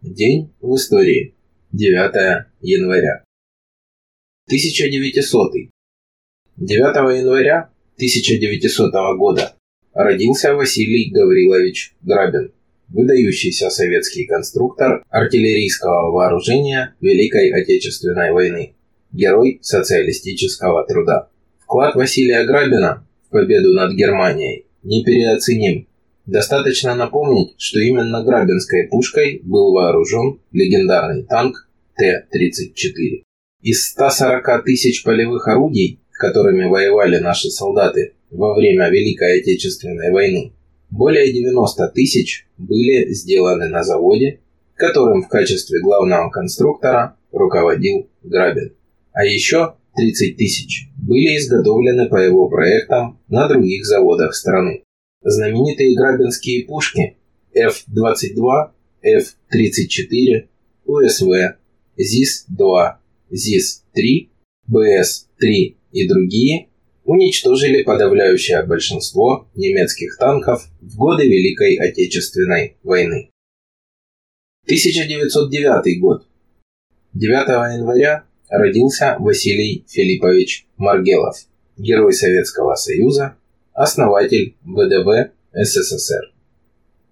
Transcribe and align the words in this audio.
День 0.00 0.52
в 0.60 0.76
истории. 0.76 1.34
9 1.72 2.46
января. 2.60 3.24
1900. 4.46 5.52
9 6.56 7.18
января 7.18 7.70
1900 7.96 8.92
года 9.18 9.56
родился 9.92 10.54
Василий 10.54 11.10
Гаврилович 11.10 11.96
Грабин, 12.02 12.52
выдающийся 12.88 13.70
советский 13.70 14.26
конструктор 14.26 15.02
артиллерийского 15.08 16.12
вооружения 16.12 16.94
Великой 17.00 17.50
Отечественной 17.50 18.30
войны, 18.30 18.76
герой 19.10 19.58
социалистического 19.62 20.86
труда. 20.86 21.28
Вклад 21.58 21.96
Василия 21.96 22.44
Грабина 22.44 23.04
в 23.26 23.30
победу 23.30 23.74
над 23.74 23.94
Германией 23.94 24.66
непереоценим. 24.84 25.88
Достаточно 26.28 26.94
напомнить, 26.94 27.54
что 27.56 27.80
именно 27.80 28.22
Грабинской 28.22 28.86
пушкой 28.88 29.40
был 29.44 29.72
вооружен 29.72 30.42
легендарный 30.52 31.22
танк 31.22 31.70
Т-34. 31.96 33.22
Из 33.62 33.88
140 33.92 34.62
тысяч 34.62 35.04
полевых 35.04 35.48
орудий, 35.48 36.02
которыми 36.10 36.64
воевали 36.64 37.16
наши 37.16 37.48
солдаты 37.48 38.12
во 38.30 38.54
время 38.54 38.90
Великой 38.90 39.40
Отечественной 39.40 40.10
войны, 40.10 40.52
более 40.90 41.32
90 41.32 41.88
тысяч 41.94 42.46
были 42.58 43.10
сделаны 43.14 43.68
на 43.68 43.82
заводе, 43.82 44.40
которым 44.74 45.22
в 45.22 45.28
качестве 45.28 45.80
главного 45.80 46.28
конструктора 46.28 47.16
руководил 47.32 48.10
Грабин. 48.22 48.74
А 49.12 49.24
еще 49.24 49.76
30 49.96 50.36
тысяч 50.36 50.90
были 50.98 51.38
изготовлены 51.38 52.06
по 52.10 52.16
его 52.16 52.50
проектам 52.50 53.18
на 53.28 53.48
других 53.48 53.86
заводах 53.86 54.34
страны. 54.34 54.84
Знаменитые 55.22 55.96
грабинские 55.96 56.64
пушки 56.64 57.16
F-22, 57.52 58.70
F-34, 59.02 60.48
УСВ, 60.84 61.56
ЗИС-2, 61.96 62.96
ЗИС-3, 63.30 64.28
БС-3 64.68 65.76
и 65.92 66.08
другие 66.08 66.68
уничтожили 67.04 67.82
подавляющее 67.82 68.62
большинство 68.64 69.48
немецких 69.54 70.16
танков 70.18 70.68
в 70.80 70.96
годы 70.96 71.24
Великой 71.24 71.76
Отечественной 71.76 72.76
войны. 72.82 73.30
1909 74.66 76.00
год. 76.00 76.28
9 77.14 77.78
января 77.78 78.24
родился 78.48 79.16
Василий 79.18 79.84
Филиппович 79.88 80.66
Маргелов, 80.76 81.46
герой 81.78 82.12
Советского 82.12 82.74
Союза, 82.74 83.36
основатель 83.78 84.56
ВДВ 84.64 85.30
СССР. 85.52 86.32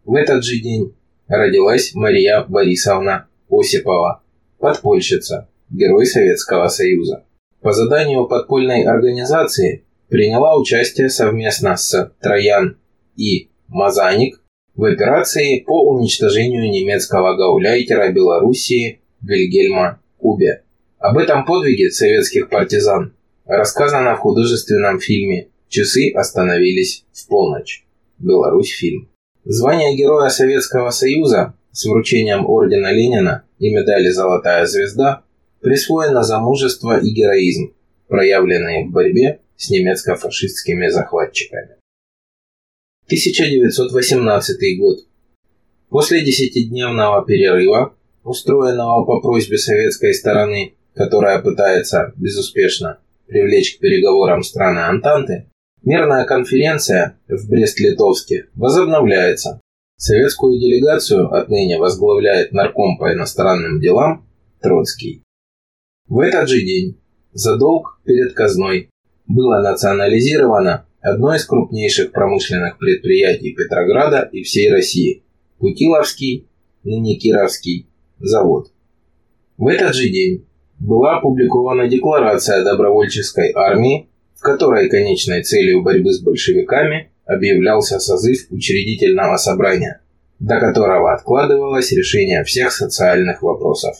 В 0.04 0.14
этот 0.14 0.44
же 0.44 0.58
день 0.58 0.94
родилась 1.28 1.94
Мария 1.94 2.44
Борисовна 2.48 3.28
Осипова, 3.48 4.22
подпольщица, 4.58 5.48
герой 5.70 6.06
Советского 6.06 6.66
Союза. 6.66 7.24
По 7.60 7.72
заданию 7.72 8.26
подпольной 8.26 8.82
организации 8.82 9.84
приняла 10.08 10.58
участие 10.58 11.08
совместно 11.08 11.76
с 11.76 12.12
Троян 12.20 12.76
и 13.16 13.48
Мазаник 13.68 14.42
в 14.74 14.84
операции 14.84 15.60
по 15.60 15.88
уничтожению 15.90 16.68
немецкого 16.70 17.36
гауляйтера 17.36 18.12
Белоруссии 18.12 19.00
Вильгельма 19.22 20.00
Кубе. 20.18 20.64
Об 20.98 21.18
этом 21.18 21.44
подвиге 21.44 21.92
советских 21.92 22.50
партизан 22.50 23.14
рассказано 23.44 24.16
в 24.16 24.18
художественном 24.18 24.98
фильме 24.98 25.48
«Часы 25.68 26.12
остановились 26.14 27.04
в 27.12 27.28
полночь». 27.28 27.84
Беларусь 28.18 28.70
фильм. 28.70 29.08
Звание 29.44 29.96
Героя 29.96 30.30
Советского 30.30 30.90
Союза 30.90 31.54
с 31.70 31.84
вручением 31.84 32.46
Ордена 32.46 32.92
Ленина 32.92 33.44
и 33.58 33.74
медали 33.74 34.08
«Золотая 34.08 34.66
звезда» 34.66 35.22
присвоено 35.60 36.22
за 36.22 36.38
мужество 36.38 36.98
и 36.98 37.10
героизм, 37.10 37.74
проявленные 38.08 38.86
в 38.86 38.90
борьбе 38.90 39.40
с 39.56 39.70
немецко-фашистскими 39.70 40.88
захватчиками. 40.88 41.76
1918 43.06 44.78
год. 44.78 45.06
После 45.88 46.24
десятидневного 46.24 47.24
перерыва, 47.24 47.94
устроенного 48.24 49.04
по 49.04 49.20
просьбе 49.20 49.58
советской 49.58 50.12
стороны, 50.14 50.74
которая 50.94 51.40
пытается 51.40 52.12
безуспешно 52.16 52.98
привлечь 53.26 53.76
к 53.76 53.80
переговорам 53.80 54.42
страны 54.42 54.80
Антанты, 54.80 55.46
мирная 55.86 56.24
конференция 56.24 57.18
в 57.28 57.48
Брест-Литовске 57.48 58.48
возобновляется. 58.54 59.60
Советскую 59.96 60.58
делегацию 60.58 61.32
отныне 61.32 61.78
возглавляет 61.78 62.52
нарком 62.52 62.98
по 62.98 63.14
иностранным 63.14 63.80
делам 63.80 64.26
Троцкий. 64.60 65.22
В 66.08 66.18
этот 66.18 66.50
же 66.50 66.60
день 66.60 67.00
за 67.32 67.56
долг 67.56 68.00
перед 68.04 68.34
казной 68.34 68.90
было 69.26 69.62
национализировано 69.62 70.86
одно 71.00 71.34
из 71.34 71.46
крупнейших 71.46 72.12
промышленных 72.12 72.78
предприятий 72.78 73.54
Петрограда 73.54 74.28
и 74.30 74.42
всей 74.42 74.70
России– 74.70 75.22
Путиловский, 75.58 76.48
ныне 76.84 77.16
Кировский, 77.16 77.88
завод. 78.18 78.72
В 79.56 79.68
этот 79.68 79.94
же 79.94 80.10
день 80.10 80.46
была 80.78 81.18
опубликована 81.18 81.88
декларация 81.88 82.62
добровольческой 82.64 83.52
армии, 83.54 84.10
в 84.36 84.40
которой 84.40 84.88
конечной 84.88 85.42
целью 85.42 85.82
борьбы 85.82 86.12
с 86.12 86.20
большевиками 86.20 87.10
объявлялся 87.24 87.98
созыв 87.98 88.46
учредительного 88.50 89.36
собрания, 89.36 90.00
до 90.38 90.60
которого 90.60 91.12
откладывалось 91.12 91.92
решение 91.92 92.44
всех 92.44 92.70
социальных 92.72 93.42
вопросов. 93.42 93.96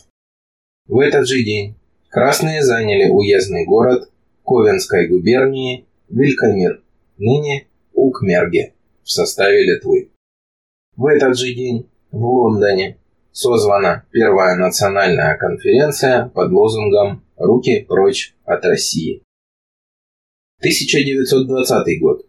В 0.87 0.99
этот 0.99 1.27
же 1.27 1.43
день 1.43 1.75
красные 2.09 2.63
заняли 2.63 3.09
уездный 3.09 3.65
город 3.65 4.09
Ковенской 4.45 5.07
губернии 5.07 5.85
Вилькамир, 6.09 6.81
ныне 7.17 7.67
Укмерге, 7.93 8.73
в 9.03 9.09
составе 9.09 9.63
Литвы. 9.63 10.11
В 10.95 11.05
этот 11.07 11.37
же 11.37 11.53
день 11.53 11.89
в 12.11 12.23
Лондоне 12.23 12.97
созвана 13.31 14.05
первая 14.11 14.55
национальная 14.55 15.35
конференция 15.37 16.29
под 16.29 16.51
лозунгом 16.51 17.23
«Руки 17.35 17.85
прочь 17.87 18.35
от 18.45 18.63
России». 18.65 19.21
1920 20.59 21.99
год. 21.99 22.25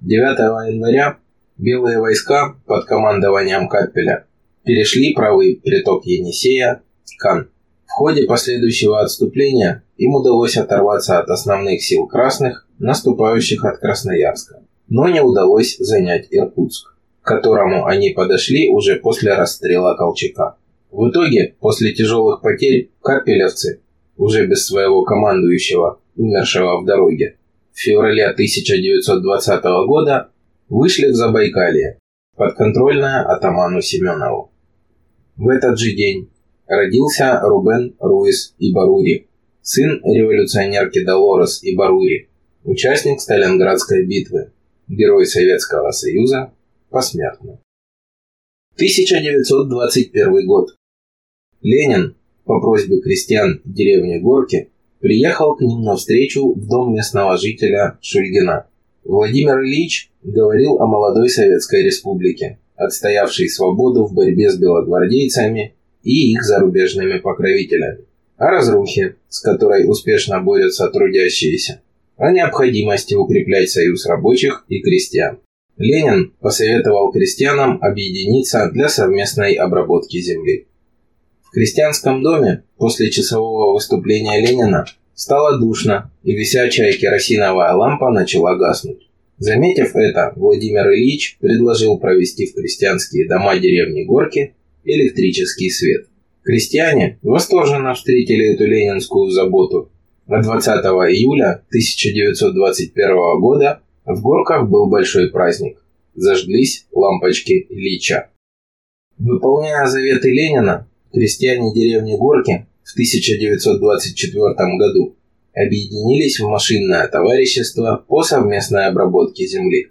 9 0.00 0.72
января 0.72 1.18
белые 1.56 1.98
войска 1.98 2.56
под 2.66 2.84
командованием 2.84 3.68
Каппеля 3.68 4.26
перешли 4.64 5.14
правый 5.14 5.60
приток 5.62 6.04
Енисея, 6.04 6.82
Кан. 7.18 7.48
В 7.86 7.90
ходе 7.92 8.24
последующего 8.24 9.00
отступления 9.00 9.82
им 9.96 10.14
удалось 10.14 10.56
оторваться 10.56 11.18
от 11.18 11.30
основных 11.30 11.82
сил 11.82 12.06
красных, 12.06 12.68
наступающих 12.78 13.64
от 13.64 13.78
Красноярска, 13.78 14.62
но 14.88 15.08
не 15.08 15.22
удалось 15.22 15.76
занять 15.78 16.28
Иркутск 16.30 16.94
которому 17.28 17.84
они 17.84 18.10
подошли 18.10 18.70
уже 18.70 18.96
после 18.96 19.34
расстрела 19.34 19.94
Колчака. 19.96 20.56
В 20.90 21.10
итоге, 21.10 21.54
после 21.60 21.92
тяжелых 21.92 22.40
потерь, 22.40 22.90
капелевцы, 23.02 23.82
уже 24.16 24.46
без 24.46 24.64
своего 24.66 25.04
командующего, 25.04 26.00
умершего 26.18 26.80
в 26.80 26.84
дороге, 26.84 27.38
в 27.72 27.78
феврале 27.78 28.26
1920 28.26 29.62
года 29.86 30.30
вышли 30.68 31.06
в 31.06 31.14
Забайкалье, 31.14 31.98
подконтрольное 32.36 33.22
атаману 33.22 33.80
Семенову. 33.80 34.50
В 35.36 35.48
этот 35.48 35.78
же 35.78 35.94
день 35.94 36.30
родился 36.66 37.40
Рубен 37.40 37.94
Руис 38.00 38.54
Ибарури, 38.58 39.28
сын 39.62 40.00
революционерки 40.04 41.04
Долорес 41.04 41.60
Ибарури, 41.62 42.28
участник 42.64 43.20
Сталинградской 43.20 44.04
битвы, 44.04 44.50
герой 44.88 45.24
Советского 45.24 45.92
Союза, 45.92 46.52
посмертно. 46.90 47.60
1921 48.74 50.46
год. 50.46 50.70
Ленин 51.62 52.16
по 52.44 52.60
просьбе 52.60 53.00
крестьян 53.00 53.60
деревни 53.64 54.18
Горки 54.18 54.70
приехал 55.00 55.54
к 55.56 55.60
ним 55.60 55.82
навстречу 55.82 56.52
в 56.52 56.66
дом 56.66 56.94
местного 56.94 57.36
жителя 57.36 57.98
Шульгина. 58.00 58.66
Владимир 59.04 59.60
Ильич 59.62 60.10
говорил 60.22 60.78
о 60.78 60.86
молодой 60.86 61.28
Советской 61.28 61.84
Республике, 61.84 62.58
отстоявшей 62.76 63.48
свободу 63.48 64.04
в 64.04 64.14
борьбе 64.14 64.50
с 64.50 64.56
белогвардейцами 64.56 65.74
и 66.02 66.32
их 66.32 66.44
зарубежными 66.44 67.18
покровителями, 67.18 68.04
о 68.36 68.50
разрухе, 68.50 69.16
с 69.28 69.40
которой 69.40 69.88
успешно 69.88 70.40
борются 70.40 70.88
трудящиеся, 70.88 71.80
о 72.16 72.30
необходимости 72.30 73.14
укреплять 73.14 73.70
союз 73.70 74.06
рабочих 74.06 74.64
и 74.68 74.80
крестьян. 74.80 75.38
Ленин 75.76 76.34
посоветовал 76.40 77.12
крестьянам 77.12 77.78
объединиться 77.80 78.68
для 78.72 78.88
совместной 78.88 79.54
обработки 79.54 80.20
земли. 80.20 80.67
В 81.48 81.50
крестьянском 81.50 82.22
доме 82.22 82.64
после 82.76 83.10
часового 83.10 83.72
выступления 83.72 84.38
Ленина 84.38 84.84
стало 85.14 85.58
душно, 85.58 86.12
и 86.22 86.32
висячая 86.32 86.92
керосиновая 86.92 87.72
лампа 87.72 88.10
начала 88.10 88.54
гаснуть. 88.56 89.08
Заметив 89.38 89.96
это, 89.96 90.34
Владимир 90.36 90.86
Ильич 90.92 91.38
предложил 91.40 91.98
провести 91.98 92.46
в 92.46 92.54
крестьянские 92.54 93.26
дома 93.26 93.58
деревни 93.58 94.04
Горки 94.04 94.54
электрический 94.84 95.70
свет. 95.70 96.06
Крестьяне 96.42 97.18
восторженно 97.22 97.94
встретили 97.94 98.52
эту 98.52 98.66
ленинскую 98.66 99.30
заботу. 99.30 99.90
А 100.26 100.42
20 100.42 100.68
июля 100.68 101.62
1921 101.68 103.40
года 103.40 103.80
в 104.04 104.20
Горках 104.20 104.68
был 104.68 104.86
большой 104.86 105.30
праздник. 105.30 105.82
Зажглись 106.14 106.86
лампочки 106.92 107.66
Ильича. 107.70 108.28
Выполняя 109.18 109.86
заветы 109.86 110.30
Ленина, 110.30 110.87
крестьяне 111.12 111.72
деревни 111.72 112.16
Горки 112.16 112.66
в 112.84 112.92
1924 112.92 114.76
году 114.78 115.16
объединились 115.54 116.38
в 116.38 116.48
машинное 116.48 117.06
товарищество 117.08 118.04
по 118.06 118.22
совместной 118.22 118.86
обработке 118.86 119.46
земли. 119.46 119.90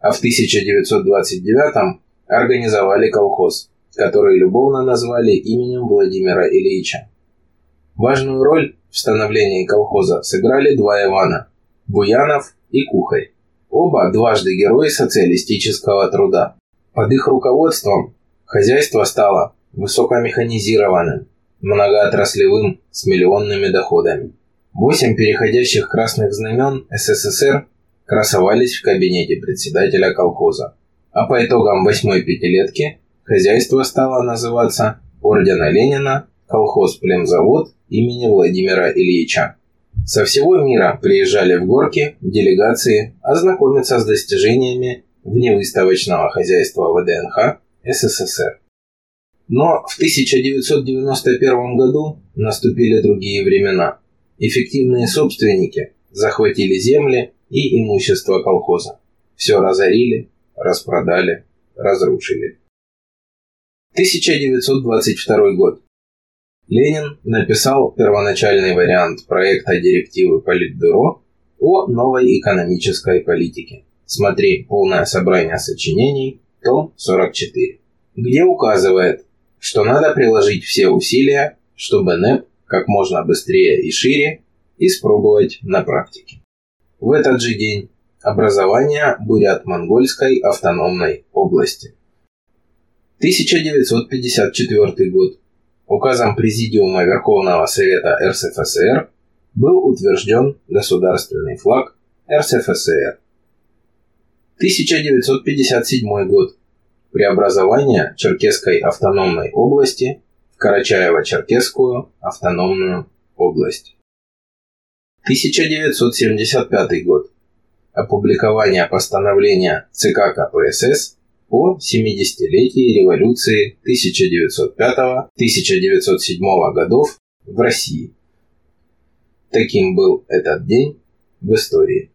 А 0.00 0.10
в 0.12 0.18
1929 0.18 2.00
организовали 2.26 3.10
колхоз, 3.10 3.70
который 3.94 4.38
любовно 4.38 4.82
назвали 4.82 5.32
именем 5.32 5.86
Владимира 5.86 6.48
Ильича. 6.48 7.08
Важную 7.96 8.42
роль 8.42 8.76
в 8.90 8.96
становлении 8.96 9.66
колхоза 9.66 10.22
сыграли 10.22 10.74
два 10.74 11.04
Ивана– 11.04 11.48
Буянов 11.86 12.54
и 12.70 12.84
Кухарь. 12.84 13.32
Оба 13.68 14.10
дважды 14.10 14.56
герои 14.56 14.88
социалистического 14.88 16.10
труда. 16.10 16.56
Под 16.92 17.12
их 17.12 17.26
руководством 17.28 18.14
хозяйство 18.44 19.04
стало 19.04 19.54
высокомеханизированным, 19.72 21.28
многоотраслевым 21.60 22.80
с 22.90 23.06
миллионными 23.06 23.68
доходами. 23.68 24.32
Восемь 24.72 25.16
переходящих 25.16 25.88
красных 25.88 26.32
знамен 26.32 26.86
СССР 26.90 27.66
красовались 28.06 28.76
в 28.76 28.82
кабинете 28.82 29.36
председателя 29.36 30.12
колхоза. 30.12 30.74
А 31.12 31.26
по 31.26 31.44
итогам 31.44 31.84
восьмой 31.84 32.22
пятилетки 32.22 32.98
хозяйство 33.24 33.82
стало 33.82 34.22
называться 34.22 35.00
Ордена 35.22 35.70
Ленина 35.70 36.26
колхоз 36.46 36.96
Племзавод 36.96 37.72
имени 37.88 38.26
Владимира 38.26 38.90
Ильича. 38.90 39.56
Со 40.04 40.24
всего 40.24 40.58
мира 40.58 40.98
приезжали 41.00 41.56
в 41.56 41.66
горки 41.66 42.16
делегации 42.20 43.14
ознакомиться 43.22 43.98
с 43.98 44.04
достижениями 44.04 45.04
вневыставочного 45.24 46.30
хозяйства 46.30 46.92
ВДНХ 46.92 47.60
СССР. 47.84 48.60
Но 49.52 49.84
в 49.84 49.96
1991 49.96 51.76
году 51.76 52.20
наступили 52.36 53.02
другие 53.02 53.42
времена. 53.42 53.98
Эффективные 54.38 55.08
собственники 55.08 55.92
захватили 56.12 56.78
земли 56.78 57.32
и 57.48 57.82
имущество 57.82 58.44
колхоза. 58.44 59.00
Все 59.34 59.58
разорили, 59.58 60.30
распродали, 60.54 61.46
разрушили. 61.74 62.60
1922 63.94 65.52
год. 65.54 65.82
Ленин 66.68 67.18
написал 67.24 67.90
первоначальный 67.90 68.74
вариант 68.74 69.26
проекта 69.26 69.80
директивы 69.80 70.42
Политбюро 70.42 71.24
о 71.58 71.88
новой 71.88 72.38
экономической 72.38 73.18
политике. 73.22 73.84
Смотри 74.06 74.62
полное 74.62 75.04
собрание 75.06 75.58
сочинений, 75.58 76.40
том 76.62 76.94
44, 76.96 77.80
где 78.14 78.44
указывает, 78.44 79.26
что 79.60 79.84
надо 79.84 80.12
приложить 80.14 80.64
все 80.64 80.88
усилия, 80.88 81.58
чтобы 81.76 82.16
НЭП 82.16 82.46
как 82.66 82.88
можно 82.88 83.22
быстрее 83.22 83.80
и 83.82 83.92
шире 83.92 84.42
испробовать 84.78 85.58
на 85.62 85.82
практике. 85.82 86.40
В 86.98 87.12
этот 87.12 87.40
же 87.40 87.54
день 87.54 87.90
образование 88.22 89.16
Бурят-Монгольской 89.20 90.40
автономной 90.40 91.24
области. 91.32 91.94
1954 93.18 95.10
год. 95.10 95.38
Указом 95.86 96.36
Президиума 96.36 97.04
Верховного 97.04 97.66
Совета 97.66 98.16
РСФСР 98.22 99.10
был 99.54 99.84
утвержден 99.84 100.58
государственный 100.68 101.56
флаг 101.56 101.96
РСФСР. 102.32 103.18
1957 104.56 106.28
год 106.28 106.56
преобразование 107.12 108.14
Черкесской 108.16 108.78
автономной 108.78 109.50
области 109.52 110.22
в 110.56 110.64
Карачаево-Черкесскую 110.64 112.08
автономную 112.20 113.10
область. 113.36 113.96
1975 115.24 117.04
год. 117.04 117.30
Опубликование 117.92 118.86
постановления 118.86 119.88
ЦК 119.92 120.34
КПСС 120.34 121.18
о 121.48 121.76
70-летии 121.76 123.00
революции 123.00 123.78
1905-1907 123.84 126.72
годов 126.72 127.18
в 127.44 127.60
России. 127.60 128.14
Таким 129.50 129.94
был 129.96 130.24
этот 130.28 130.64
день 130.66 131.02
в 131.40 131.52
истории. 131.54 132.12